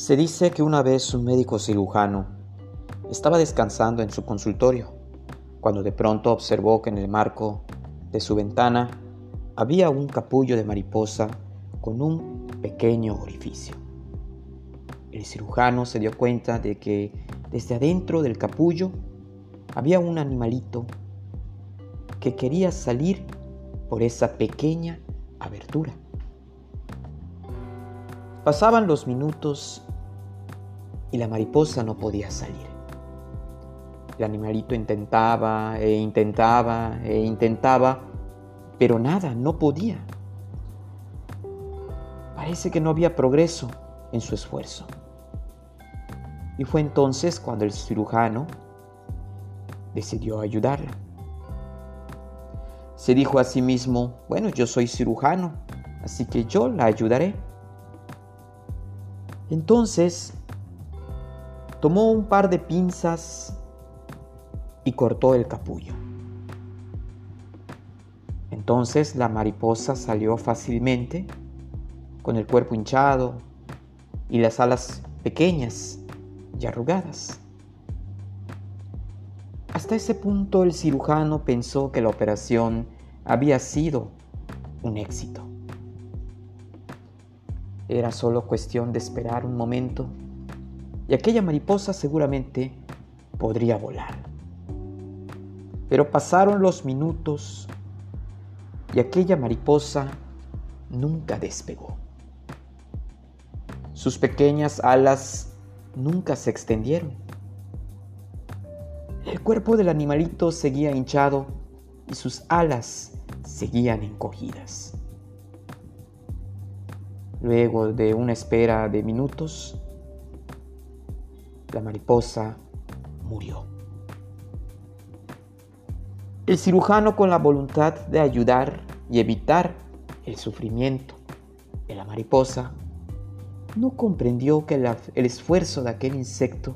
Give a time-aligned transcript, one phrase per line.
[0.00, 2.24] Se dice que una vez un médico cirujano
[3.10, 4.94] estaba descansando en su consultorio
[5.60, 7.64] cuando de pronto observó que en el marco
[8.10, 8.88] de su ventana
[9.56, 11.28] había un capullo de mariposa
[11.82, 13.74] con un pequeño orificio.
[15.12, 17.12] El cirujano se dio cuenta de que
[17.50, 18.92] desde adentro del capullo
[19.74, 20.86] había un animalito
[22.20, 23.26] que quería salir
[23.90, 24.98] por esa pequeña
[25.40, 25.92] abertura.
[28.44, 29.82] Pasaban los minutos
[31.10, 32.66] y la mariposa no podía salir.
[34.18, 38.00] El animalito intentaba e intentaba e intentaba,
[38.78, 39.98] pero nada, no podía.
[42.36, 43.68] Parece que no había progreso
[44.12, 44.86] en su esfuerzo.
[46.58, 48.46] Y fue entonces cuando el cirujano
[49.94, 50.90] decidió ayudarla.
[52.96, 55.52] Se dijo a sí mismo, bueno, yo soy cirujano,
[56.02, 57.34] así que yo la ayudaré.
[59.48, 60.34] Entonces
[61.80, 63.56] Tomó un par de pinzas
[64.84, 65.94] y cortó el capullo.
[68.50, 71.26] Entonces la mariposa salió fácilmente,
[72.22, 73.36] con el cuerpo hinchado
[74.28, 75.98] y las alas pequeñas
[76.58, 77.40] y arrugadas.
[79.72, 82.86] Hasta ese punto el cirujano pensó que la operación
[83.24, 84.08] había sido
[84.82, 85.42] un éxito.
[87.88, 90.06] Era solo cuestión de esperar un momento
[91.10, 92.70] y aquella mariposa seguramente
[93.36, 94.14] podría volar.
[95.88, 97.66] Pero pasaron los minutos
[98.94, 100.06] y aquella mariposa
[100.88, 101.96] nunca despegó.
[103.92, 105.52] Sus pequeñas alas
[105.96, 107.10] nunca se extendieron.
[109.26, 111.46] El cuerpo del animalito seguía hinchado
[112.08, 114.94] y sus alas seguían encogidas.
[117.42, 119.76] Luego de una espera de minutos,
[121.72, 122.56] la mariposa
[123.24, 123.64] murió.
[126.46, 129.74] El cirujano con la voluntad de ayudar y evitar
[130.26, 131.14] el sufrimiento
[131.86, 132.72] de la mariposa
[133.76, 136.74] no comprendió que el esfuerzo de aquel insecto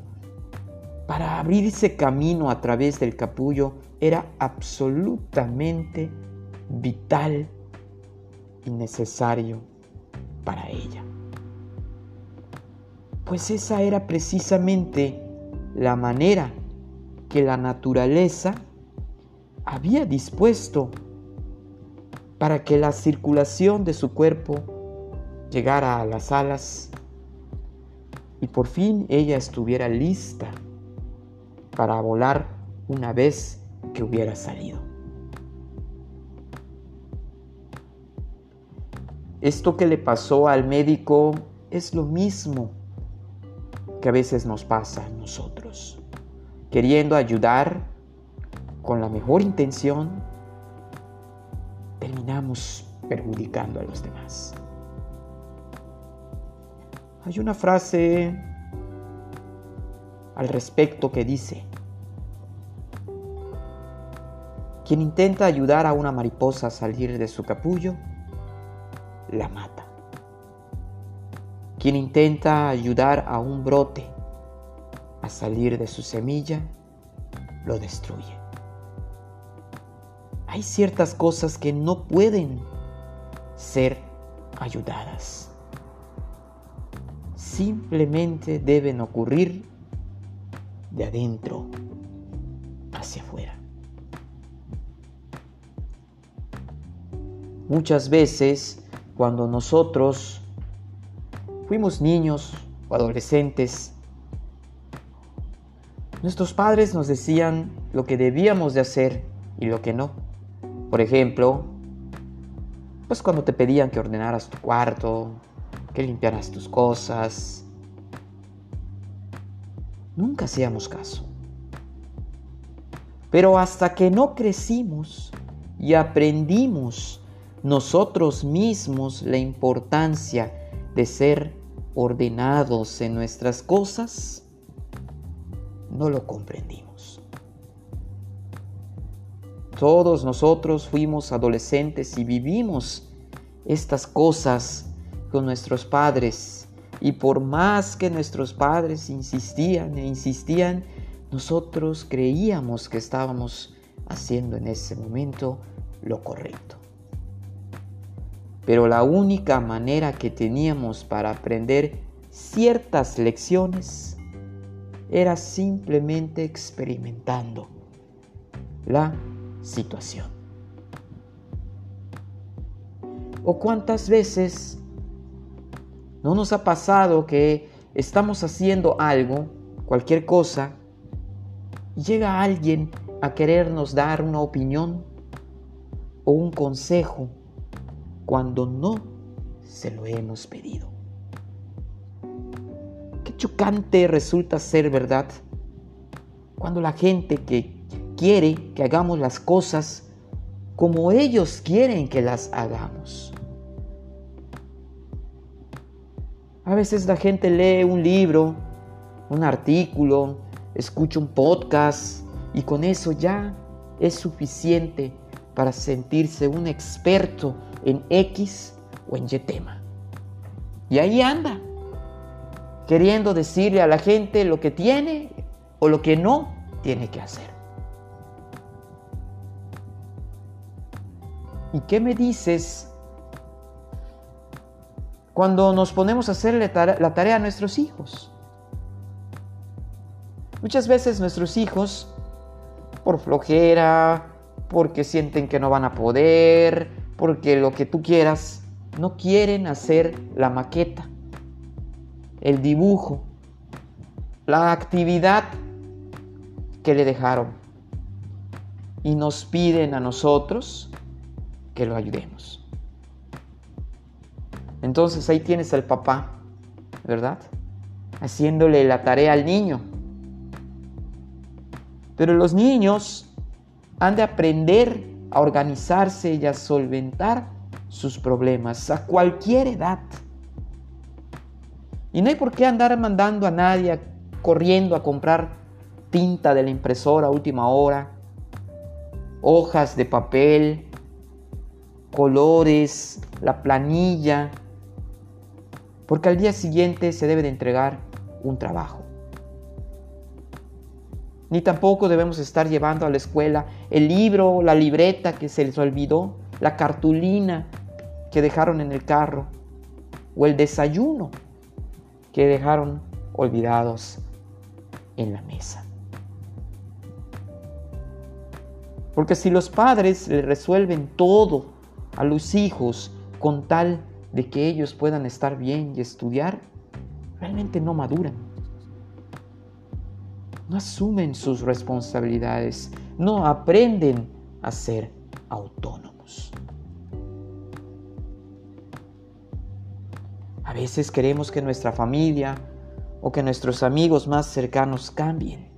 [1.08, 6.10] para abrirse camino a través del capullo era absolutamente
[6.68, 7.48] vital
[8.64, 9.60] y necesario
[10.44, 11.02] para ella
[13.24, 15.20] pues esa era precisamente
[15.74, 16.52] la manera
[17.28, 18.54] que la naturaleza
[19.64, 20.90] había dispuesto
[22.38, 24.56] para que la circulación de su cuerpo
[25.50, 26.90] llegara a las alas
[28.40, 30.50] y por fin ella estuviera lista
[31.74, 32.46] para volar
[32.88, 33.62] una vez
[33.94, 34.78] que hubiera salido.
[39.40, 41.32] Esto que le pasó al médico
[41.70, 42.70] es lo mismo
[44.04, 45.98] que a veces nos pasa a nosotros.
[46.70, 47.80] Queriendo ayudar
[48.82, 50.10] con la mejor intención,
[52.00, 54.52] terminamos perjudicando a los demás.
[57.24, 58.38] Hay una frase
[60.34, 61.64] al respecto que dice,
[64.84, 67.94] quien intenta ayudar a una mariposa a salir de su capullo,
[69.30, 69.83] la mata.
[71.84, 74.06] Quien intenta ayudar a un brote
[75.20, 76.62] a salir de su semilla,
[77.66, 78.32] lo destruye.
[80.46, 82.58] Hay ciertas cosas que no pueden
[83.54, 83.98] ser
[84.58, 85.50] ayudadas.
[87.36, 89.68] Simplemente deben ocurrir
[90.90, 91.66] de adentro
[92.94, 93.58] hacia afuera.
[97.68, 98.82] Muchas veces
[99.14, 100.40] cuando nosotros
[101.66, 102.52] fuimos niños
[102.88, 103.92] o adolescentes,
[106.22, 109.24] nuestros padres nos decían lo que debíamos de hacer
[109.58, 110.12] y lo que no.
[110.90, 111.64] Por ejemplo,
[113.08, 115.30] pues cuando te pedían que ordenaras tu cuarto,
[115.92, 117.64] que limpiaras tus cosas,
[120.16, 121.24] nunca hacíamos caso.
[123.30, 125.32] Pero hasta que no crecimos
[125.78, 127.20] y aprendimos
[127.62, 130.63] nosotros mismos la importancia
[130.94, 131.54] de ser
[131.94, 134.44] ordenados en nuestras cosas,
[135.90, 137.20] no lo comprendimos.
[139.78, 143.10] Todos nosotros fuimos adolescentes y vivimos
[143.64, 144.86] estas cosas
[145.30, 146.68] con nuestros padres
[147.00, 150.84] y por más que nuestros padres insistían e insistían,
[151.32, 153.74] nosotros creíamos que estábamos
[154.08, 155.58] haciendo en ese momento
[156.02, 156.83] lo correcto.
[158.66, 161.98] Pero la única manera que teníamos para aprender
[162.30, 164.16] ciertas lecciones
[165.10, 167.68] era simplemente experimentando
[168.86, 169.14] la
[169.62, 170.26] situación.
[173.44, 174.78] ¿O cuántas veces
[176.22, 179.46] no nos ha pasado que estamos haciendo algo,
[179.84, 180.72] cualquier cosa,
[181.94, 182.90] y llega alguien
[183.20, 185.04] a querernos dar una opinión
[186.24, 187.28] o un consejo
[188.26, 188.96] cuando no
[189.62, 190.88] se lo hemos pedido?
[193.24, 195.26] Qué chocante resulta ser verdad
[196.56, 197.74] cuando la gente que
[198.16, 200.04] quiere que hagamos las cosas
[200.76, 203.32] como ellos quieren que las hagamos.
[206.64, 208.54] A veces la gente lee un libro,
[209.28, 210.38] un artículo,
[210.74, 212.24] escucha un podcast
[212.54, 213.54] y con eso ya
[214.00, 215.12] es suficiente
[215.54, 217.54] para sentirse un experto
[217.84, 218.74] en X
[219.08, 219.80] o en Y tema.
[220.90, 221.58] Y ahí anda,
[222.86, 225.30] queriendo decirle a la gente lo que tiene
[225.78, 227.54] o lo que no tiene que hacer.
[231.72, 232.94] ¿Y qué me dices
[235.34, 238.30] cuando nos ponemos a hacer la tarea a nuestros hijos.
[240.62, 242.14] Muchas veces nuestros hijos,
[243.02, 244.28] por flojera,
[244.74, 248.64] porque sienten que no van a poder, porque lo que tú quieras,
[248.98, 251.08] no quieren hacer la maqueta,
[252.40, 253.22] el dibujo,
[254.46, 255.44] la actividad
[256.82, 257.50] que le dejaron.
[259.04, 260.90] Y nos piden a nosotros
[261.76, 262.66] que lo ayudemos.
[264.82, 266.32] Entonces ahí tienes al papá,
[267.04, 267.38] ¿verdad?
[268.20, 269.80] Haciéndole la tarea al niño.
[272.16, 273.30] Pero los niños
[273.98, 277.48] han de aprender a organizarse y a solventar
[277.88, 280.00] sus problemas a cualquier edad.
[282.12, 283.98] Y no hay por qué andar mandando a nadie
[284.42, 285.56] corriendo a comprar
[286.10, 288.10] tinta de la impresora a última hora,
[289.42, 290.86] hojas de papel,
[292.14, 294.50] colores, la planilla,
[296.06, 297.98] porque al día siguiente se debe de entregar
[298.42, 299.02] un trabajo.
[301.50, 305.78] Ni tampoco debemos estar llevando a la escuela el libro, la libreta que se les
[305.78, 307.68] olvidó, la cartulina
[308.32, 309.46] que dejaron en el carro
[310.34, 311.30] o el desayuno
[312.32, 313.00] que dejaron
[313.34, 314.18] olvidados
[315.16, 315.84] en la mesa.
[319.14, 321.66] Porque si los padres le resuelven todo
[322.16, 324.00] a los hijos con tal
[324.32, 326.58] de que ellos puedan estar bien y estudiar,
[327.38, 328.34] realmente no maduran.
[330.68, 334.28] No asumen sus responsabilidades, no aprenden
[334.62, 335.10] a ser
[335.48, 336.50] autónomos.
[340.64, 342.56] A veces queremos que nuestra familia
[343.20, 345.68] o que nuestros amigos más cercanos cambien.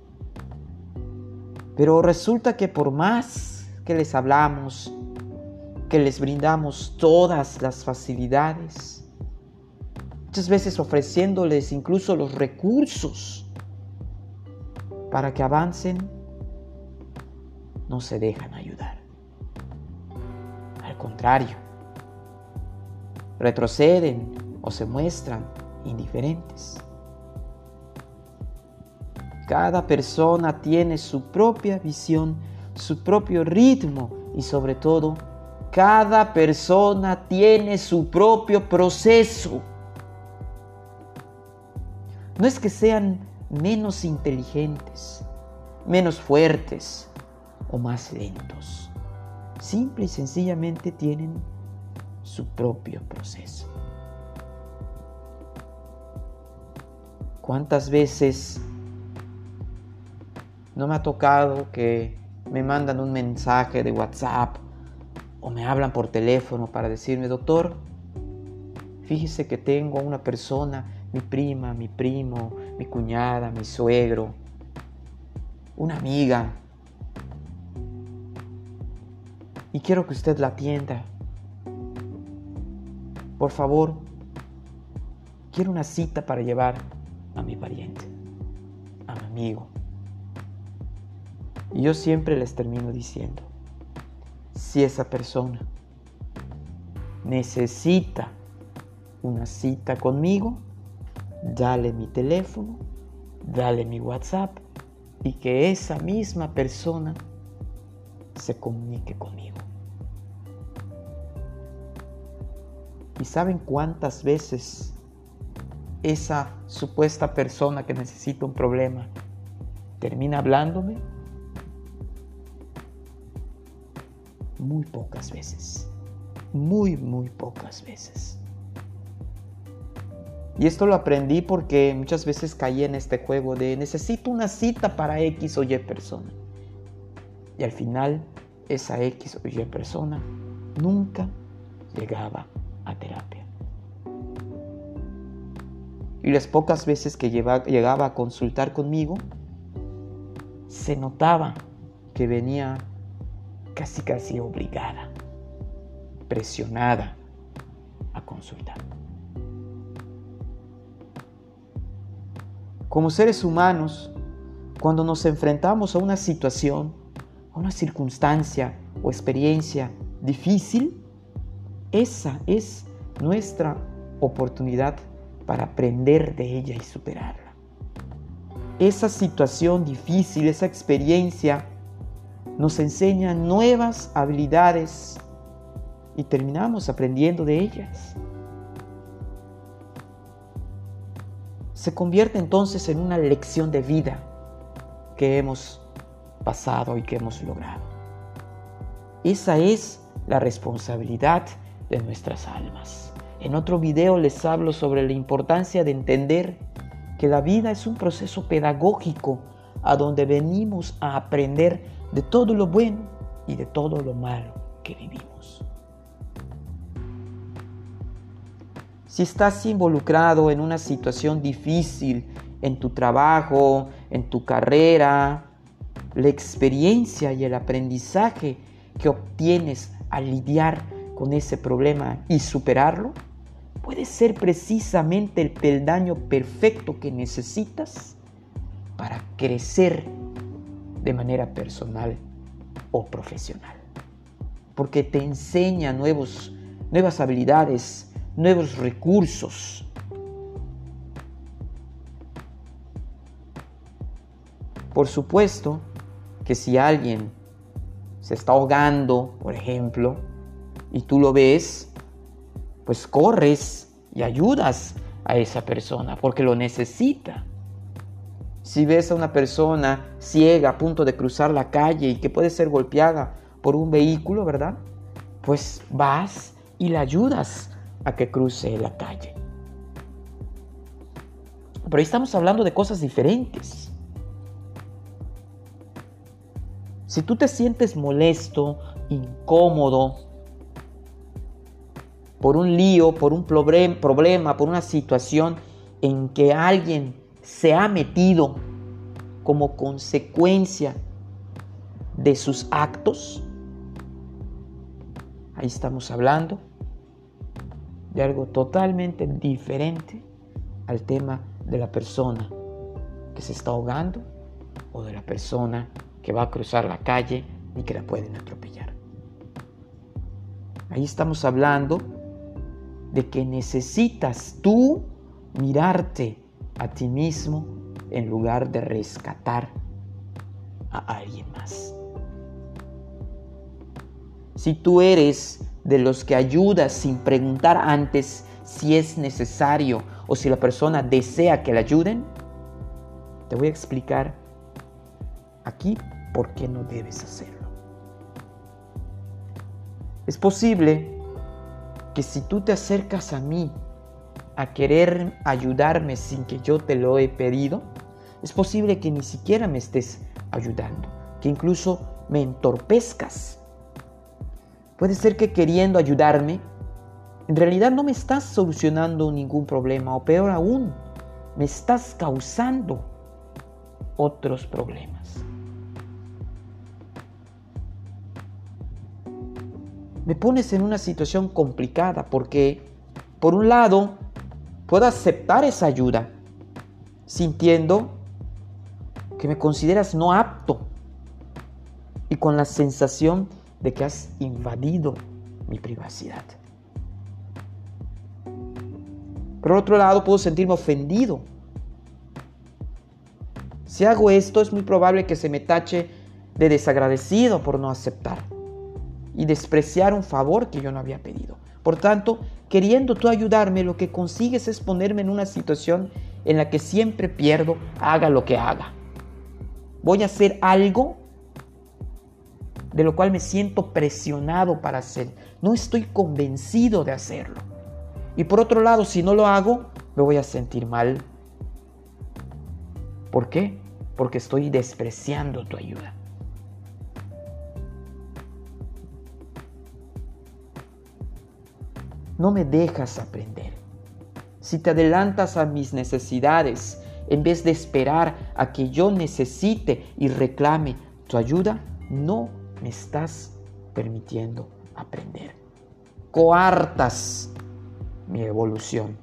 [1.75, 4.93] Pero resulta que por más que les hablamos,
[5.89, 9.05] que les brindamos todas las facilidades,
[10.25, 13.49] muchas veces ofreciéndoles incluso los recursos
[15.11, 16.16] para que avancen,
[17.89, 18.97] no se dejan ayudar.
[20.83, 21.57] Al contrario,
[23.39, 25.45] retroceden o se muestran
[25.85, 26.77] indiferentes.
[29.47, 32.35] Cada persona tiene su propia visión,
[32.75, 35.15] su propio ritmo y sobre todo
[35.71, 39.61] cada persona tiene su propio proceso.
[42.37, 43.19] No es que sean
[43.49, 45.23] menos inteligentes,
[45.85, 47.06] menos fuertes
[47.69, 48.89] o más lentos.
[49.59, 51.33] Simple y sencillamente tienen
[52.23, 53.67] su propio proceso.
[57.41, 58.61] ¿Cuántas veces
[60.75, 62.17] no me ha tocado que
[62.51, 64.57] me mandan un mensaje de WhatsApp
[65.41, 67.75] o me hablan por teléfono para decirme, doctor,
[69.03, 74.33] fíjese que tengo a una persona, mi prima, mi primo, mi cuñada, mi suegro,
[75.77, 76.51] una amiga,
[79.77, 81.03] y quiero que usted la atienda.
[83.37, 83.93] Por favor,
[85.51, 86.79] quiero una cita para llevar
[87.35, 88.01] a mi pariente,
[89.05, 89.67] a mi amigo.
[91.75, 93.43] Y yo siempre les termino diciendo,
[94.55, 95.59] si esa persona
[97.23, 98.31] necesita
[99.21, 100.57] una cita conmigo,
[101.43, 102.79] dale mi teléfono,
[103.45, 104.57] dale mi WhatsApp
[105.23, 107.13] y que esa misma persona
[108.33, 109.66] se comunique conmigo.
[113.27, 114.93] Saben cuántas veces
[116.03, 119.07] esa supuesta persona que necesita un problema
[119.99, 120.97] termina hablándome?
[124.59, 125.89] Muy pocas veces.
[126.53, 128.39] Muy, muy pocas veces.
[130.59, 134.95] Y esto lo aprendí porque muchas veces caí en este juego de necesito una cita
[134.95, 136.31] para X o Y persona.
[137.59, 138.23] Y al final
[138.67, 140.19] esa X o Y persona
[140.81, 141.29] nunca
[141.95, 142.47] llegaba
[142.89, 143.45] a terapia.
[146.23, 149.15] Y las pocas veces que llegaba a consultar conmigo,
[150.67, 151.53] se notaba
[152.13, 152.77] que venía
[153.73, 155.09] casi casi obligada,
[156.27, 157.15] presionada
[158.13, 158.77] a consultar.
[162.89, 164.11] Como seres humanos,
[164.81, 166.93] cuando nos enfrentamos a una situación,
[167.53, 169.91] a una circunstancia o experiencia
[170.21, 171.06] difícil,
[171.91, 172.85] esa es
[173.21, 173.77] nuestra
[174.19, 174.95] oportunidad
[175.45, 177.53] para aprender de ella y superarla.
[178.79, 181.65] Esa situación difícil, esa experiencia,
[182.57, 185.17] nos enseña nuevas habilidades
[186.15, 188.15] y terminamos aprendiendo de ellas.
[191.77, 194.19] se convierte entonces en una lección de vida
[195.15, 195.79] que hemos
[196.43, 197.81] pasado y que hemos logrado.
[199.23, 201.43] Esa es la responsabilidad
[201.89, 203.13] de nuestras almas.
[203.39, 206.57] En otro video les hablo sobre la importancia de entender
[207.17, 209.39] que la vida es un proceso pedagógico
[209.83, 212.97] a donde venimos a aprender de todo lo bueno
[213.47, 214.53] y de todo lo malo
[214.83, 215.63] que vivimos.
[219.07, 222.27] Si estás involucrado en una situación difícil
[222.61, 225.45] en tu trabajo, en tu carrera,
[226.15, 228.57] la experiencia y el aprendizaje
[228.99, 230.83] que obtienes al lidiar
[231.17, 233.11] con ese problema y superarlo,
[233.81, 238.15] puede ser precisamente el peldaño perfecto que necesitas
[238.97, 240.05] para crecer
[241.03, 242.15] de manera personal
[242.91, 243.75] o profesional.
[244.75, 246.53] Porque te enseña nuevos,
[246.91, 249.87] nuevas habilidades, nuevos recursos.
[254.93, 255.81] Por supuesto
[256.45, 257.31] que si alguien
[258.21, 260.36] se está ahogando, por ejemplo,
[260.91, 261.91] y tú lo ves,
[262.85, 267.45] pues corres y ayudas a esa persona porque lo necesita.
[268.63, 272.49] Si ves a una persona ciega a punto de cruzar la calle y que puede
[272.49, 274.77] ser golpeada por un vehículo, ¿verdad?
[275.41, 277.71] Pues vas y la ayudas
[278.03, 279.35] a que cruce la calle.
[281.85, 283.91] Pero ahí estamos hablando de cosas diferentes.
[287.05, 290.26] Si tú te sientes molesto, incómodo,
[292.39, 295.55] por un lío, por un problema, por una situación
[296.01, 298.55] en que alguien se ha metido
[299.43, 300.95] como consecuencia
[302.17, 303.43] de sus actos,
[305.55, 306.59] ahí estamos hablando
[308.13, 310.21] de algo totalmente diferente
[310.87, 312.49] al tema de la persona
[313.35, 314.21] que se está ahogando
[314.91, 315.87] o de la persona
[316.21, 317.43] que va a cruzar la calle
[317.75, 318.91] y que la pueden atropellar.
[320.89, 322.16] Ahí estamos hablando
[323.13, 325.03] de que necesitas tú
[325.59, 326.37] mirarte
[326.77, 327.65] a ti mismo
[328.11, 329.69] en lugar de rescatar
[330.91, 331.93] a alguien más.
[334.55, 340.49] Si tú eres de los que ayudas sin preguntar antes si es necesario o si
[340.49, 342.25] la persona desea que le ayuden,
[343.49, 344.35] te voy a explicar
[345.63, 345.97] aquí
[346.33, 347.67] por qué no debes hacerlo.
[350.25, 351.16] Es posible
[352.17, 353.71] que si tú te acercas a mí
[354.55, 357.83] a querer ayudarme sin que yo te lo he pedido,
[358.41, 361.07] es posible que ni siquiera me estés ayudando,
[361.41, 363.59] que incluso me entorpezcas
[364.97, 366.59] Puede ser que queriendo ayudarme,
[367.47, 370.91] en realidad no me estás solucionando ningún problema o peor aún,
[371.55, 373.05] me estás causando
[374.15, 375.46] otros problemas.
[380.27, 382.81] Me pones en una situación complicada porque,
[383.39, 384.15] por un lado,
[384.85, 386.27] puedo aceptar esa ayuda
[387.25, 388.09] sintiendo
[389.39, 390.81] que me consideras no apto
[392.27, 393.47] y con la sensación
[393.79, 395.13] de que has invadido
[395.69, 396.43] mi privacidad.
[399.61, 401.39] Por otro lado, puedo sentirme ofendido.
[403.85, 406.09] Si hago esto, es muy probable que se me tache
[406.55, 408.56] de desagradecido por no aceptar
[409.37, 411.57] y despreciar un favor que yo no había pedido.
[411.83, 416.09] Por tanto, queriendo tú ayudarme, lo que consigues es ponerme en una situación
[416.43, 418.91] en la que siempre pierdo, haga lo que haga.
[420.01, 421.17] Voy a hacer algo
[422.91, 425.29] de lo cual me siento presionado para hacer.
[425.61, 427.61] No estoy convencido de hacerlo.
[428.35, 431.19] Y por otro lado, si no lo hago, me voy a sentir mal.
[433.29, 433.77] ¿Por qué?
[434.15, 436.16] Porque estoy despreciando tu ayuda.
[442.37, 443.73] No me dejas aprender.
[444.59, 450.27] Si te adelantas a mis necesidades, en vez de esperar a que yo necesite y
[450.27, 450.95] reclame
[451.27, 452.49] tu ayuda, no
[452.81, 453.51] me estás
[453.93, 455.55] permitiendo aprender.
[456.31, 457.51] Coartas
[458.27, 459.17] mi evolución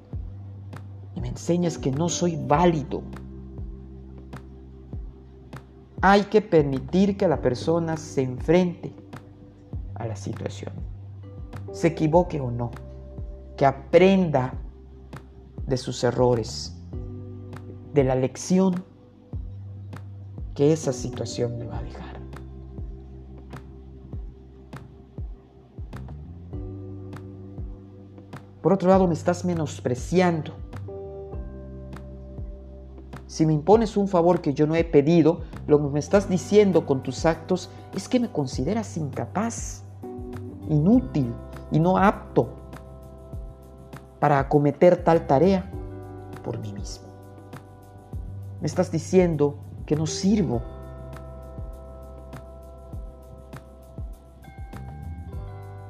[1.15, 3.03] y me enseñas que no soy válido.
[6.01, 8.93] Hay que permitir que la persona se enfrente
[9.95, 10.73] a la situación,
[11.73, 12.71] se equivoque o no,
[13.57, 14.55] que aprenda
[15.67, 16.77] de sus errores,
[17.93, 18.85] de la lección
[20.55, 22.15] que esa situación le va a dejar.
[28.63, 30.53] Por otro lado, me estás menospreciando.
[33.27, 36.87] Si me impones un favor que yo no he pedido, lo que me estás diciendo
[36.87, 39.83] con tus actos es que me consideras incapaz,
[40.71, 41.35] inútil
[41.73, 42.64] y no apto
[44.25, 45.71] para acometer tal tarea
[46.43, 47.09] por mí mismo.
[48.63, 50.63] Me estás diciendo que no sirvo.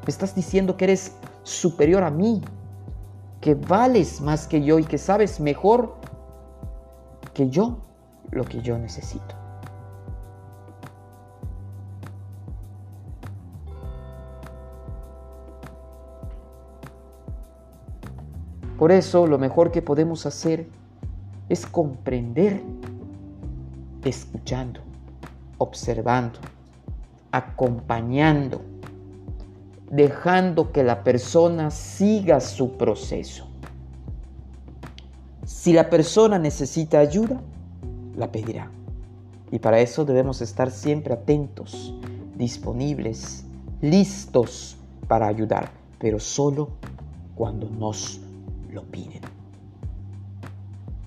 [0.03, 2.43] Me estás diciendo que eres superior a mí,
[3.41, 5.95] que vales más que yo y que sabes mejor
[7.35, 7.79] que yo
[8.33, 9.44] lo que yo necesito.
[18.79, 20.67] Por eso lo mejor que podemos hacer
[21.49, 22.63] es comprender
[24.05, 24.81] escuchando,
[25.59, 26.39] observando,
[27.31, 28.61] acompañando
[29.95, 33.47] dejando que la persona siga su proceso.
[35.45, 37.41] Si la persona necesita ayuda,
[38.17, 38.71] la pedirá.
[39.53, 41.95] Y para eso debemos estar siempre atentos,
[42.37, 43.45] disponibles,
[43.81, 46.71] listos para ayudar, pero solo
[47.37, 48.21] cuando nos
[48.75, 49.23] lo piden.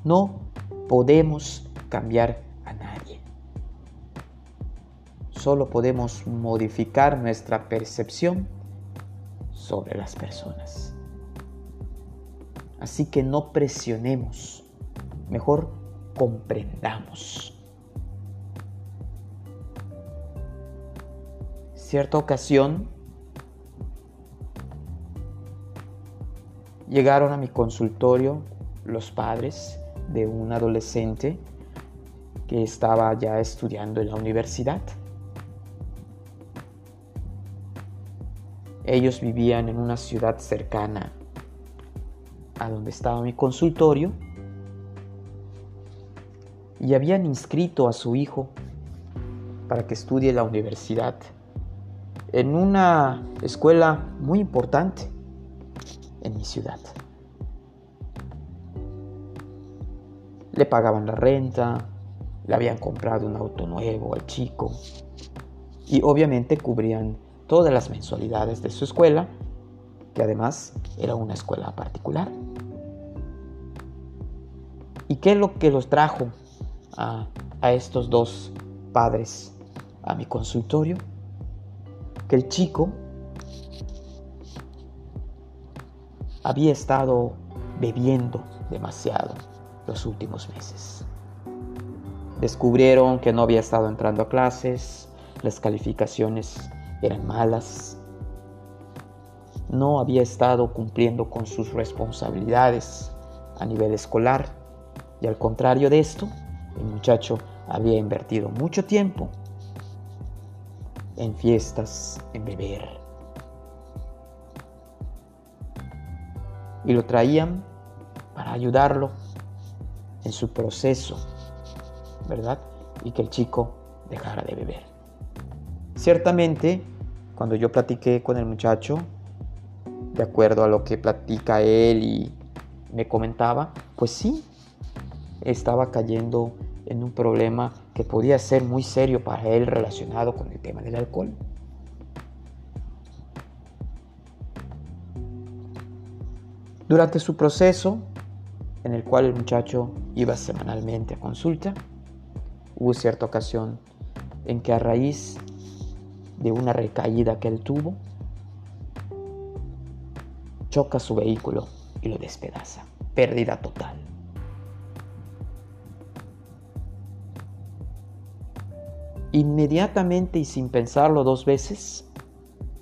[0.04, 0.40] No
[0.88, 3.20] podemos cambiar a nadie.
[5.32, 8.48] Solo podemos modificar nuestra percepción
[9.52, 10.94] sobre las personas.
[12.80, 14.64] Así que no presionemos,
[15.30, 15.70] mejor
[16.18, 17.54] comprendamos.
[21.76, 22.97] Cierta ocasión
[26.90, 28.42] llegaron a mi consultorio
[28.86, 31.38] los padres de un adolescente
[32.48, 34.82] que estaba ya estudiando en la universidad.
[38.86, 41.12] Ellos vivían en una ciudad cercana
[42.58, 44.14] a donde estaba mi consultorio
[46.80, 48.48] y habían inscrito a su hijo
[49.68, 51.16] para que estudie la universidad
[52.32, 55.17] en una escuela muy importante
[56.28, 56.80] en mi ciudad.
[60.54, 61.88] Le pagaban la renta,
[62.46, 64.72] le habían comprado un auto nuevo al chico
[65.88, 69.28] y obviamente cubrían todas las mensualidades de su escuela,
[70.14, 72.30] que además era una escuela particular.
[75.08, 76.28] ¿Y qué es lo que los trajo
[76.98, 77.28] a,
[77.62, 78.52] a estos dos
[78.92, 79.54] padres
[80.04, 80.98] a mi consultorio?
[82.28, 82.90] Que el chico
[86.44, 87.34] había estado
[87.80, 89.36] bebiendo demasiado
[89.86, 91.06] los últimos meses.
[92.42, 95.10] Descubrieron que no había estado entrando a clases,
[95.42, 96.70] las calificaciones
[97.02, 97.98] eran malas.
[99.70, 103.12] No había estado cumpliendo con sus responsabilidades
[103.60, 104.46] a nivel escolar.
[105.20, 106.28] Y al contrario de esto,
[106.78, 109.30] el muchacho había invertido mucho tiempo
[111.18, 113.07] en fiestas, en beber.
[116.88, 117.64] Y lo traían
[118.34, 119.12] para ayudarlo
[120.24, 121.18] en su proceso,
[122.28, 122.58] ¿verdad?
[123.04, 123.76] Y que el chico
[124.10, 124.84] dejara de beber.
[125.96, 126.82] Ciertamente,
[127.36, 129.00] cuando yo platiqué con el muchacho,
[130.14, 132.32] de acuerdo a lo que platica él y
[132.94, 134.44] me comentaba, pues sí,
[135.42, 136.54] estaba cayendo
[136.86, 140.96] en un problema que podía ser muy serio para él relacionado con el tema del
[140.96, 141.32] alcohol.
[146.88, 148.00] Durante su proceso,
[148.86, 151.74] en el cual el muchacho iba semanalmente a consulta,
[152.78, 153.78] hubo cierta ocasión
[154.46, 155.36] en que a raíz
[156.38, 157.96] de una recaída que él tuvo,
[160.70, 161.68] choca su vehículo
[162.02, 162.86] y lo despedaza.
[163.14, 163.98] Pérdida total.
[169.34, 172.06] Inmediatamente y sin pensarlo dos veces,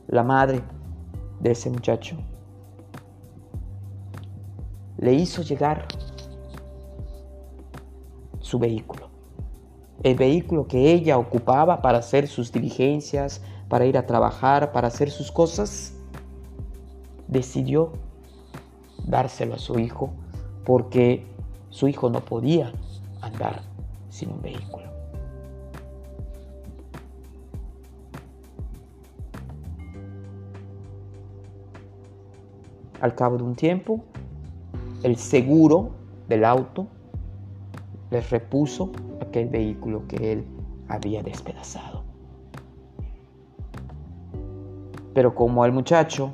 [0.07, 0.61] la madre
[1.39, 2.17] de ese muchacho
[4.97, 5.87] le hizo llegar
[8.39, 9.09] su vehículo.
[10.03, 15.09] El vehículo que ella ocupaba para hacer sus diligencias, para ir a trabajar, para hacer
[15.09, 15.93] sus cosas,
[17.27, 17.93] decidió
[19.05, 20.11] dárselo a su hijo
[20.63, 21.25] porque
[21.69, 22.71] su hijo no podía
[23.21, 23.61] andar
[24.09, 24.85] sin un vehículo.
[33.01, 34.03] Al cabo de un tiempo,
[35.05, 35.91] el seguro
[36.27, 36.87] del auto
[38.09, 38.91] les repuso
[39.21, 40.45] aquel vehículo que él
[40.87, 42.01] había despedazado.
[45.13, 46.31] Pero como el muchacho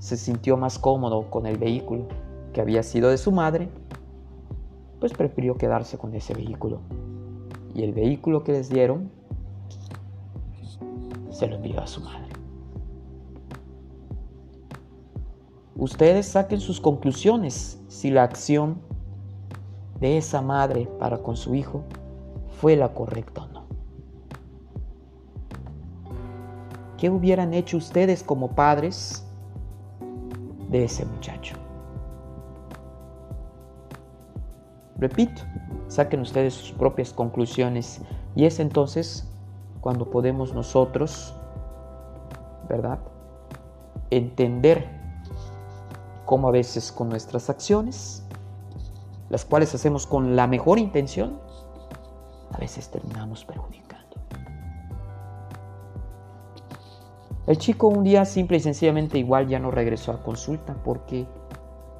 [0.00, 2.08] se sintió más cómodo con el vehículo
[2.52, 3.68] que había sido de su madre,
[4.98, 6.80] pues prefirió quedarse con ese vehículo.
[7.72, 9.12] Y el vehículo que les dieron
[11.30, 12.21] se lo envió a su madre.
[15.76, 18.80] Ustedes saquen sus conclusiones si la acción
[20.00, 21.82] de esa madre para con su hijo
[22.60, 23.62] fue la correcta o no.
[26.98, 29.24] ¿Qué hubieran hecho ustedes como padres
[30.68, 31.56] de ese muchacho?
[34.98, 35.42] Repito,
[35.88, 38.00] saquen ustedes sus propias conclusiones
[38.36, 39.28] y es entonces
[39.80, 41.34] cuando podemos nosotros,
[42.68, 43.00] ¿verdad?
[44.10, 45.01] Entender
[46.32, 48.22] como a veces con nuestras acciones,
[49.28, 51.38] las cuales hacemos con la mejor intención,
[52.50, 54.16] a veces terminamos perjudicando.
[57.46, 61.26] El chico un día simple y sencillamente igual ya no regresó a consulta porque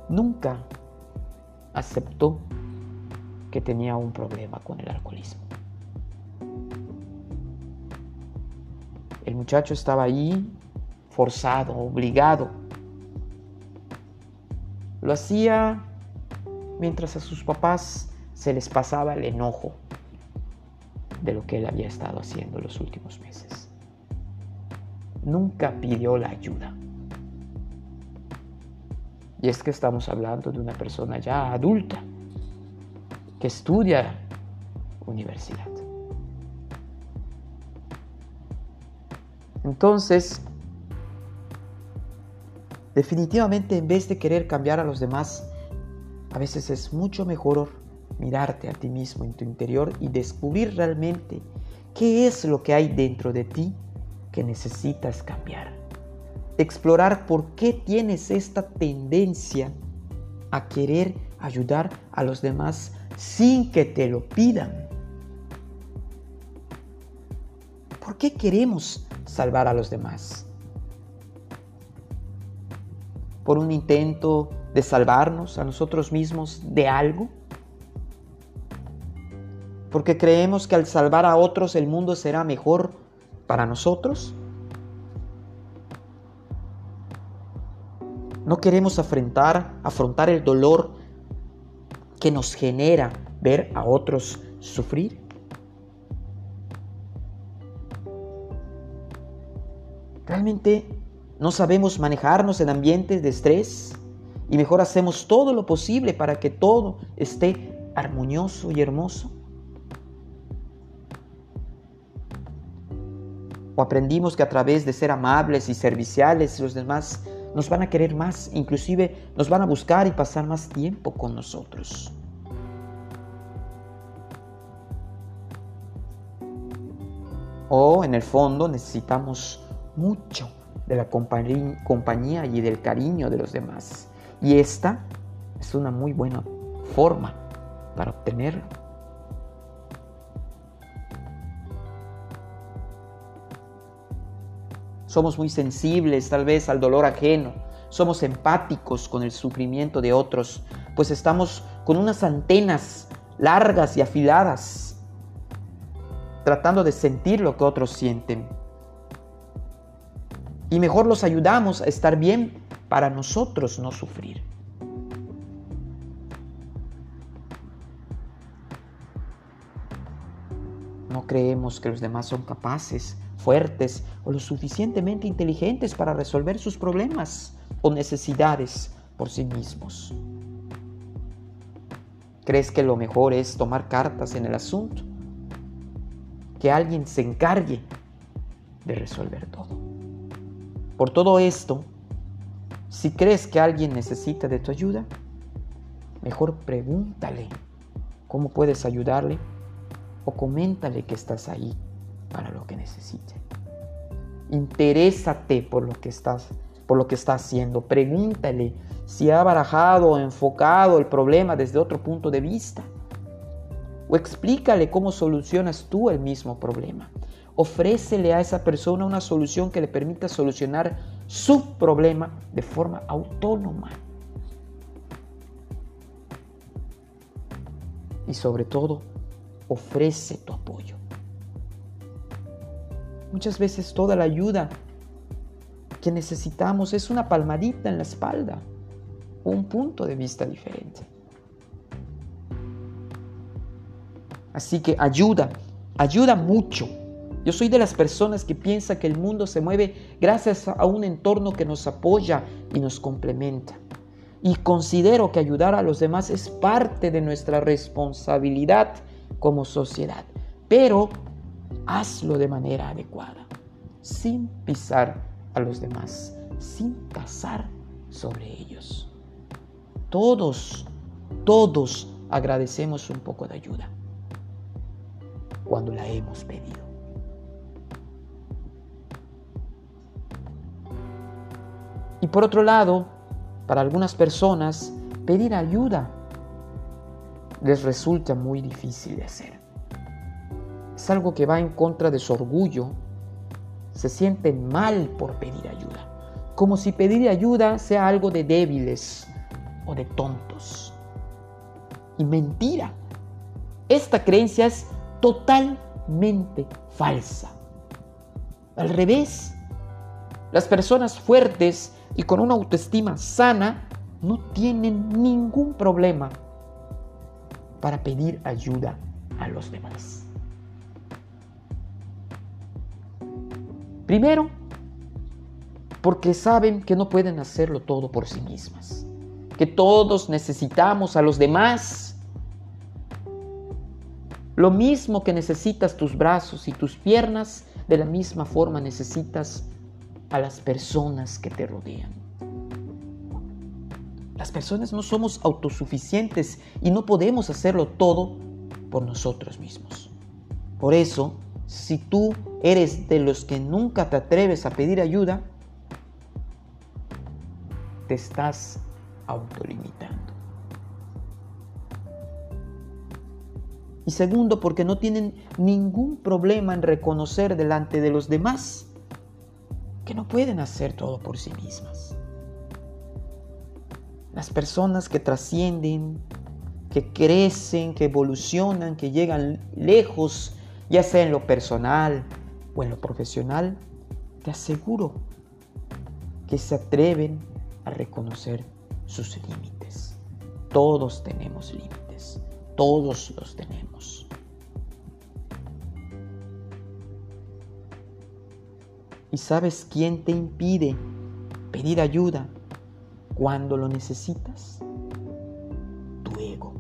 [0.09, 0.57] nunca
[1.75, 2.39] aceptó
[3.51, 5.43] que tenía un problema con el alcoholismo.
[9.27, 10.51] El muchacho estaba ahí
[11.11, 12.62] forzado, obligado
[15.03, 15.83] lo hacía
[16.81, 19.75] mientras a sus papás se les pasaba el enojo
[21.21, 23.69] de lo que él había estado haciendo los últimos meses.
[25.25, 26.75] Nunca pidió la ayuda.
[29.41, 32.01] Y es que estamos hablando de una persona ya adulta
[33.41, 34.15] que estudia
[35.07, 35.67] universidad.
[39.65, 40.43] Entonces,
[42.95, 45.49] Definitivamente en vez de querer cambiar a los demás,
[46.33, 47.71] a veces es mucho mejor
[48.19, 51.41] mirarte a ti mismo en tu interior y descubrir realmente
[51.95, 53.75] qué es lo que hay dentro de ti
[54.31, 55.73] que necesitas cambiar.
[56.59, 59.73] Explorar por qué tienes esta tendencia
[60.51, 64.89] a querer ayudar a los demás sin que te lo pidan.
[68.05, 70.47] ¿Por qué queremos salvar a los demás?
[73.45, 77.29] Por un intento de salvarnos a nosotros mismos de algo?
[79.91, 82.93] Porque creemos que al salvar a otros el mundo será mejor
[83.47, 84.35] para nosotros.
[88.47, 90.93] No queremos afrontar, afrontar el dolor
[92.19, 95.21] que nos genera ver a otros sufrir.
[100.27, 101.02] Realmente
[101.39, 103.93] no sabemos manejarnos en ambientes de estrés
[104.49, 109.31] y mejor hacemos todo lo posible para que todo esté armonioso y hermoso.
[113.75, 117.91] O aprendimos que a través de ser amables y serviciales los demás nos van a
[117.91, 122.13] querer más, inclusive nos van a buscar y pasar más tiempo con nosotros.
[127.71, 129.65] O en el fondo necesitamos
[129.97, 130.51] mucho
[130.93, 131.09] de la
[131.85, 134.09] compañía y del cariño de los demás.
[134.43, 135.01] Y esta
[135.59, 136.43] es una muy buena
[136.95, 137.35] forma
[137.97, 138.63] para obtenerlo.
[145.07, 147.55] Somos muy sensibles tal vez al dolor ajeno.
[147.89, 150.63] Somos empáticos con el sufrimiento de otros,
[150.95, 155.01] pues estamos con unas antenas largas y afiladas,
[156.45, 158.47] tratando de sentir lo que otros sienten
[160.73, 162.55] y mejor los ayudamos a estar bien
[162.89, 164.43] para nosotros no sufrir.
[171.11, 176.79] No creemos que los demás son capaces, fuertes o lo suficientemente inteligentes para resolver sus
[176.79, 180.15] problemas o necesidades por sí mismos.
[182.47, 185.03] ¿Crees que lo mejor es tomar cartas en el asunto?
[186.59, 187.79] Que alguien se encargue
[188.87, 189.82] de resolver todo.
[191.03, 191.83] Por todo esto,
[192.89, 195.05] si crees que alguien necesita de tu ayuda,
[196.23, 197.49] mejor pregúntale
[198.29, 199.37] cómo puedes ayudarle
[200.25, 201.75] o coméntale que estás ahí
[202.31, 203.35] para lo que necesite.
[204.53, 206.47] Interésate por lo que estás
[206.87, 207.81] por lo que está haciendo.
[207.81, 208.73] Pregúntale
[209.05, 212.85] si ha barajado o enfocado el problema desde otro punto de vista.
[214.09, 217.11] O explícale cómo solucionas tú el mismo problema.
[217.55, 223.91] Ofrécele a esa persona una solución que le permita solucionar su problema de forma autónoma.
[228.27, 229.03] Y sobre todo,
[229.69, 230.97] ofrece tu apoyo.
[233.33, 234.71] Muchas veces toda la ayuda
[236.01, 238.59] que necesitamos es una palmadita en la espalda
[239.45, 241.03] o un punto de vista diferente.
[244.53, 245.51] Así que ayuda,
[245.97, 247.02] ayuda mucho
[247.45, 251.03] yo soy de las personas que piensa que el mundo se mueve gracias a un
[251.03, 253.75] entorno que nos apoya y nos complementa.
[254.43, 258.95] Y considero que ayudar a los demás es parte de nuestra responsabilidad
[259.41, 260.25] como sociedad.
[260.69, 261.09] Pero
[261.87, 263.47] hazlo de manera adecuada,
[264.03, 265.23] sin pisar
[265.55, 267.69] a los demás, sin pasar
[268.11, 269.09] sobre ellos.
[270.11, 270.87] Todos,
[271.45, 273.89] todos agradecemos un poco de ayuda
[275.65, 276.92] cuando la hemos pedido.
[282.23, 283.07] Y por otro lado,
[283.67, 284.93] para algunas personas,
[285.27, 286.09] pedir ayuda
[287.63, 289.61] les resulta muy difícil de hacer.
[290.95, 292.91] Es algo que va en contra de su orgullo.
[293.93, 299.27] Se sienten mal por pedir ayuda, como si pedir ayuda sea algo de débiles
[299.85, 300.93] o de tontos.
[302.19, 302.93] Y mentira.
[303.89, 304.87] Esta creencia es
[305.21, 307.51] totalmente falsa.
[308.77, 309.55] Al revés,
[310.53, 313.89] las personas fuertes y con una autoestima sana
[314.21, 316.29] no tienen ningún problema
[317.81, 318.97] para pedir ayuda
[319.39, 320.25] a los demás.
[324.07, 324.51] Primero,
[326.01, 329.07] porque saben que no pueden hacerlo todo por sí mismas,
[329.57, 332.17] que todos necesitamos a los demás.
[334.55, 339.65] Lo mismo que necesitas tus brazos y tus piernas, de la misma forma necesitas
[340.33, 342.11] a las personas que te rodean.
[344.37, 348.39] Las personas no somos autosuficientes y no podemos hacerlo todo
[348.91, 350.11] por nosotros mismos.
[350.81, 351.35] Por eso,
[351.67, 355.43] si tú eres de los que nunca te atreves a pedir ayuda,
[358.09, 358.81] te estás
[359.27, 360.33] autolimitando.
[364.07, 368.87] Y segundo, porque no tienen ningún problema en reconocer delante de los demás
[370.05, 372.17] que no pueden hacer todo por sí mismas.
[374.35, 376.19] Las personas que trascienden,
[376.91, 380.57] que crecen, que evolucionan, que llegan lejos,
[380.89, 382.25] ya sea en lo personal
[382.75, 383.77] o en lo profesional,
[384.43, 385.13] te aseguro
[386.49, 387.41] que se atreven
[387.85, 388.65] a reconocer
[389.07, 390.19] sus límites.
[390.71, 392.41] Todos tenemos límites,
[392.77, 394.12] todos los tenemos.
[399.33, 400.95] ¿Y sabes quién te impide
[401.71, 402.47] pedir ayuda
[403.35, 404.81] cuando lo necesitas?
[406.23, 406.75] Tu ego.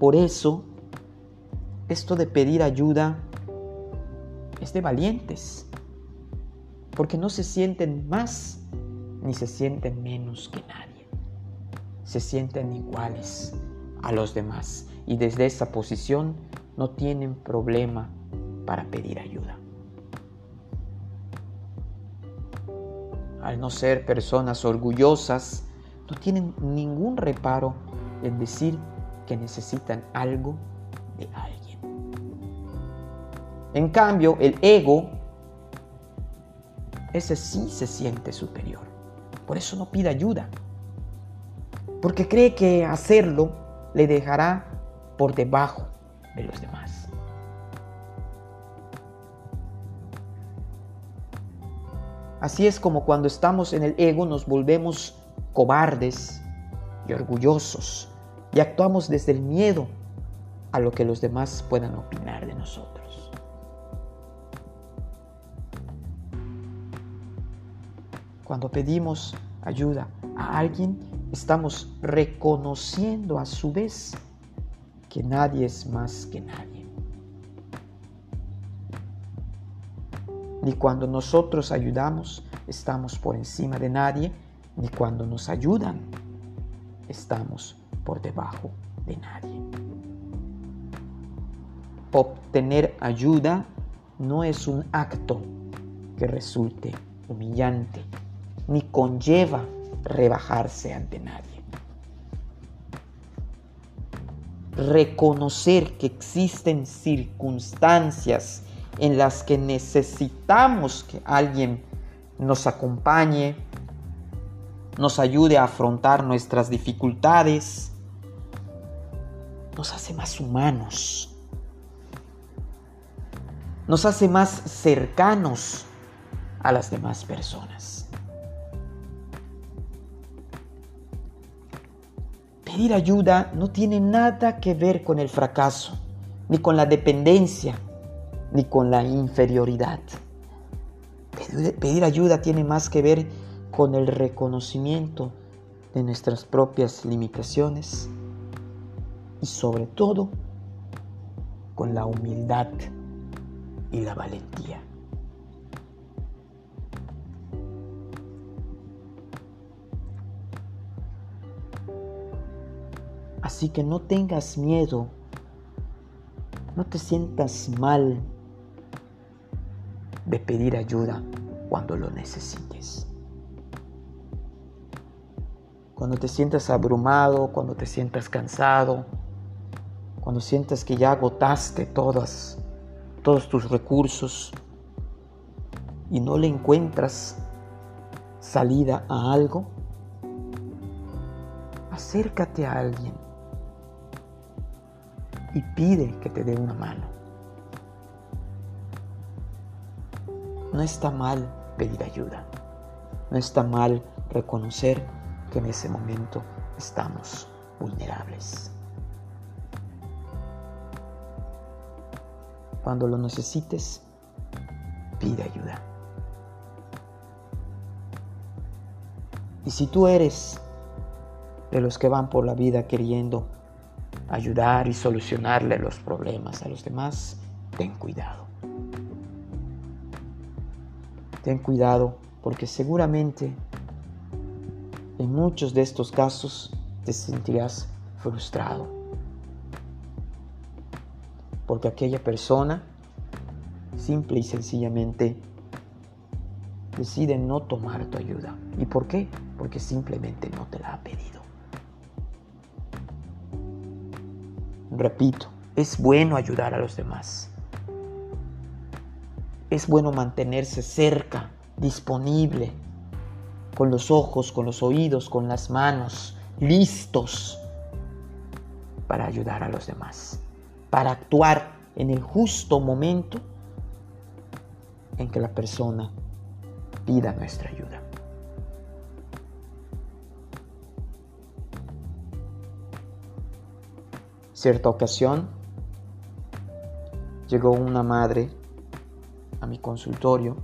[0.00, 0.64] Por eso,
[1.88, 3.16] esto de pedir ayuda
[4.60, 5.68] es de valientes,
[6.96, 8.60] porque no se sienten más
[9.22, 11.06] ni se sienten menos que nadie.
[12.02, 13.54] Se sienten iguales
[14.02, 16.34] a los demás y desde esa posición
[16.76, 18.08] no tienen problema
[18.66, 19.56] para pedir ayuda.
[23.42, 25.64] Al no ser personas orgullosas,
[26.10, 27.74] no tienen ningún reparo
[28.22, 28.78] en decir
[29.26, 30.54] que necesitan algo
[31.18, 31.78] de alguien.
[33.74, 35.10] En cambio, el ego,
[37.12, 38.82] ese sí se siente superior.
[39.46, 40.48] Por eso no pide ayuda.
[42.00, 43.52] Porque cree que hacerlo
[43.94, 44.66] le dejará
[45.16, 45.93] por debajo
[46.34, 47.08] de los demás.
[52.40, 55.16] Así es como cuando estamos en el ego nos volvemos
[55.54, 56.42] cobardes
[57.08, 58.10] y orgullosos
[58.52, 59.86] y actuamos desde el miedo
[60.72, 63.30] a lo que los demás puedan opinar de nosotros.
[68.44, 71.00] Cuando pedimos ayuda a alguien,
[71.32, 74.12] estamos reconociendo a su vez
[75.14, 76.84] que nadie es más que nadie.
[80.60, 84.32] Ni cuando nosotros ayudamos estamos por encima de nadie,
[84.76, 86.00] ni cuando nos ayudan
[87.08, 88.72] estamos por debajo
[89.06, 89.60] de nadie.
[92.10, 93.66] Obtener ayuda
[94.18, 95.40] no es un acto
[96.18, 96.92] que resulte
[97.28, 98.04] humillante,
[98.66, 99.64] ni conlleva
[100.02, 101.53] rebajarse ante nadie.
[104.76, 108.62] Reconocer que existen circunstancias
[108.98, 111.84] en las que necesitamos que alguien
[112.38, 113.56] nos acompañe,
[114.98, 117.92] nos ayude a afrontar nuestras dificultades,
[119.76, 121.34] nos hace más humanos,
[123.88, 125.84] nos hace más cercanos
[126.60, 128.03] a las demás personas.
[132.74, 135.96] Pedir ayuda no tiene nada que ver con el fracaso,
[136.48, 137.78] ni con la dependencia,
[138.52, 140.00] ni con la inferioridad.
[141.78, 143.28] Pedir, ayuda tiene más que ver
[143.70, 145.30] con el reconocimiento
[145.94, 148.10] de nuestras propias limitaciones
[149.40, 150.30] y sobre todo
[151.76, 152.66] con la humildad
[153.92, 154.82] y la valentía.
[163.54, 165.06] Así que no tengas miedo,
[166.74, 168.20] no te sientas mal
[170.26, 171.22] de pedir ayuda
[171.68, 173.06] cuando lo necesites.
[175.94, 179.06] Cuando te sientas abrumado, cuando te sientas cansado,
[180.20, 182.58] cuando sientas que ya agotaste todas,
[183.22, 184.50] todos tus recursos
[186.10, 187.36] y no le encuentras
[188.40, 189.66] salida a algo,
[191.92, 193.23] acércate a alguien
[195.54, 197.06] y pide que te dé una mano.
[200.72, 202.44] No está mal pedir ayuda.
[203.30, 205.06] No está mal reconocer
[205.52, 206.42] que en ese momento
[206.76, 208.72] estamos vulnerables.
[212.82, 214.02] Cuando lo necesites,
[215.18, 215.80] pide ayuda.
[219.64, 220.60] Y si tú eres
[221.70, 223.53] de los que van por la vida queriendo
[224.34, 227.36] ayudar y solucionarle los problemas a los demás,
[227.76, 228.44] ten cuidado.
[231.42, 233.52] Ten cuidado porque seguramente
[235.18, 236.72] en muchos de estos casos
[237.04, 239.04] te sentirás frustrado
[241.66, 242.82] porque aquella persona
[243.96, 245.36] simple y sencillamente
[246.96, 248.54] decide no tomar tu ayuda.
[248.78, 249.28] ¿Y por qué?
[249.58, 251.43] Porque simplemente no te la ha pedido.
[254.96, 257.50] Repito, es bueno ayudar a los demás.
[259.70, 262.70] Es bueno mantenerse cerca, disponible,
[263.76, 267.58] con los ojos, con los oídos, con las manos, listos
[269.08, 270.40] para ayudar a los demás
[270.94, 273.40] para actuar en el justo momento
[275.18, 276.08] en que la persona
[277.04, 278.00] pida nuestra ayuda.
[284.64, 285.46] Cierta ocasión
[287.50, 288.48] llegó una madre
[289.60, 290.56] a mi consultorio.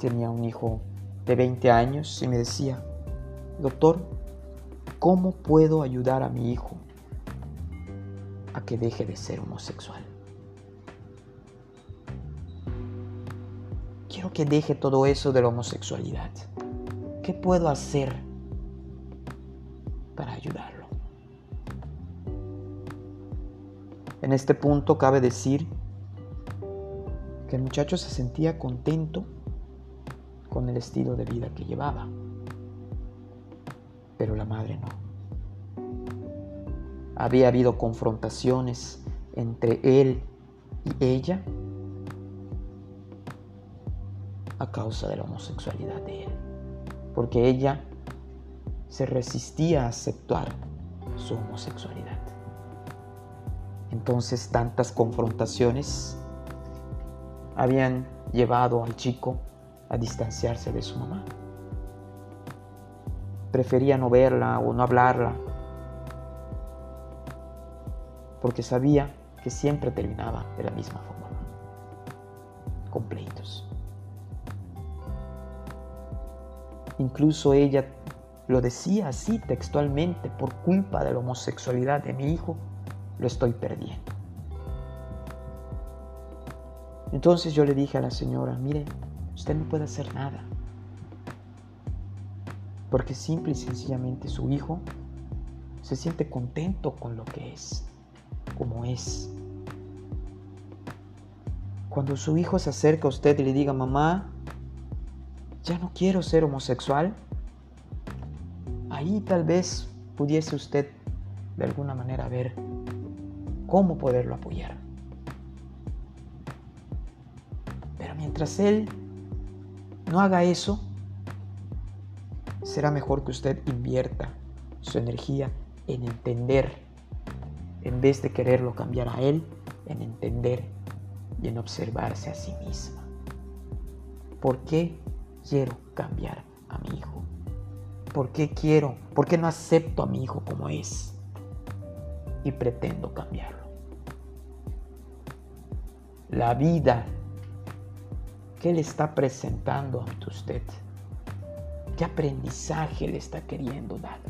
[0.00, 0.80] Tenía un hijo
[1.24, 2.82] de 20 años y me decía,
[3.60, 4.00] doctor,
[4.98, 6.76] ¿cómo puedo ayudar a mi hijo?
[8.66, 10.04] que deje de ser homosexual.
[14.08, 16.32] Quiero que deje todo eso de la homosexualidad.
[17.22, 18.27] ¿Qué puedo hacer
[24.28, 25.66] En este punto cabe decir
[27.48, 29.24] que el muchacho se sentía contento
[30.50, 32.06] con el estilo de vida que llevaba,
[34.18, 34.88] pero la madre no
[37.16, 39.02] había habido confrontaciones
[39.32, 40.22] entre él
[40.84, 41.42] y ella
[44.58, 46.30] a causa de la homosexualidad de él,
[47.14, 47.82] porque ella
[48.90, 50.52] se resistía a aceptar
[51.16, 52.07] su homosexualidad.
[53.98, 56.16] Entonces tantas confrontaciones
[57.56, 59.38] habían llevado al chico
[59.88, 61.24] a distanciarse de su mamá.
[63.50, 65.32] prefería no verla o no hablarla,
[68.40, 69.10] porque sabía
[69.42, 71.26] que siempre terminaba de la misma forma,
[72.90, 73.68] con pleitos.
[76.98, 77.84] Incluso ella
[78.46, 82.56] lo decía así textualmente, por culpa de la homosexualidad de mi hijo,
[83.18, 84.12] lo estoy perdiendo.
[87.12, 88.84] Entonces yo le dije a la señora, mire,
[89.34, 90.44] usted no puede hacer nada.
[92.90, 94.80] Porque simple y sencillamente su hijo
[95.82, 97.84] se siente contento con lo que es,
[98.56, 99.30] como es.
[101.88, 104.30] Cuando su hijo se acerca a usted y le diga, mamá,
[105.64, 107.14] ya no quiero ser homosexual,
[108.90, 110.90] ahí tal vez pudiese usted
[111.56, 112.54] de alguna manera ver
[113.68, 114.76] cómo poderlo apoyar.
[117.98, 118.88] Pero mientras él
[120.10, 120.80] no haga eso,
[122.64, 124.30] será mejor que usted invierta
[124.80, 125.52] su energía
[125.86, 126.72] en entender,
[127.82, 129.44] en vez de quererlo cambiar a él,
[129.86, 130.64] en entender
[131.42, 133.02] y en observarse a sí misma.
[134.40, 134.98] ¿Por qué
[135.48, 137.22] quiero cambiar a mi hijo?
[138.12, 138.96] ¿Por qué quiero?
[139.14, 141.14] ¿Por qué no acepto a mi hijo como es?
[142.44, 143.57] Y pretendo cambiarlo.
[146.30, 147.04] La vida
[148.60, 150.62] que le está presentando ante usted
[151.98, 154.20] ¿Qué aprendizaje le está queriendo dar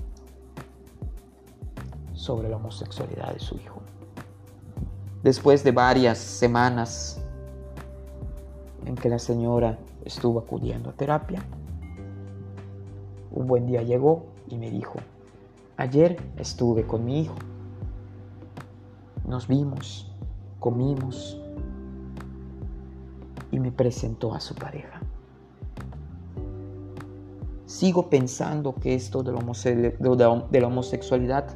[2.14, 3.82] sobre la homosexualidad de su hijo?
[5.22, 7.20] Después de varias semanas
[8.86, 11.44] en que la señora estuvo acudiendo a terapia,
[13.32, 14.98] un buen día llegó y me dijo,
[15.76, 17.36] ayer estuve con mi hijo,
[19.26, 20.10] nos vimos,
[20.58, 21.37] comimos
[23.50, 25.00] y me presentó a su pareja
[27.68, 31.46] sigo pensando que esto de la, homosexualidad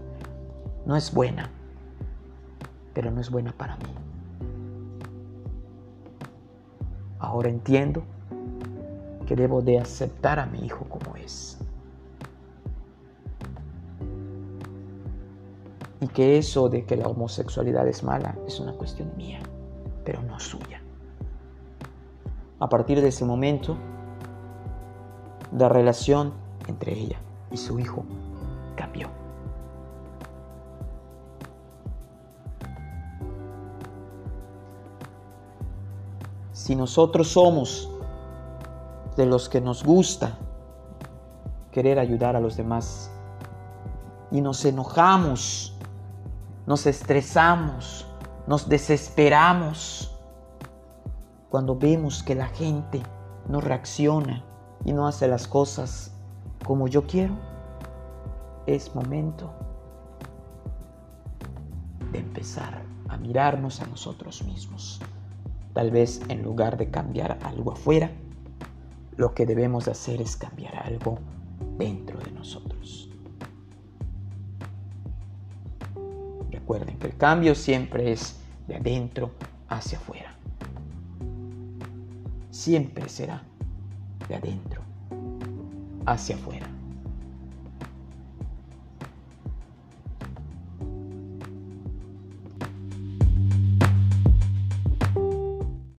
[0.85, 1.51] no es buena,
[2.93, 3.95] pero no es buena para mí.
[7.19, 8.03] Ahora entiendo
[9.27, 11.59] que debo de aceptar a mi hijo como es.
[16.01, 19.41] Y que eso de que la homosexualidad es mala es una cuestión mía,
[20.05, 20.82] pero no suya.
[22.63, 23.77] A partir de ese momento,
[25.51, 26.33] la relación
[26.69, 27.19] entre ella
[27.51, 28.05] y su hijo
[28.77, 29.09] cambió.
[36.53, 37.91] Si nosotros somos
[39.17, 40.39] de los que nos gusta
[41.73, 43.11] querer ayudar a los demás
[44.31, 45.77] y nos enojamos,
[46.69, 48.07] nos estresamos,
[48.47, 50.12] nos desesperamos
[51.53, 53.03] cuando vemos que la gente
[53.47, 54.43] no reacciona
[54.87, 56.15] y no hace las cosas
[56.65, 57.35] como yo quiero,
[58.67, 59.53] es momento
[62.11, 64.99] de empezar a mirarnos a nosotros mismos.
[65.75, 68.11] Tal vez en lugar de cambiar algo afuera,
[69.19, 71.19] lo que debemos hacer es cambiar algo
[71.77, 73.11] dentro de nosotros.
[76.51, 79.33] Recuerden que el cambio siempre es de adentro
[79.69, 80.32] hacia afuera.
[82.53, 83.43] Siempre será
[84.29, 84.83] de adentro
[86.07, 86.72] hacia afuera.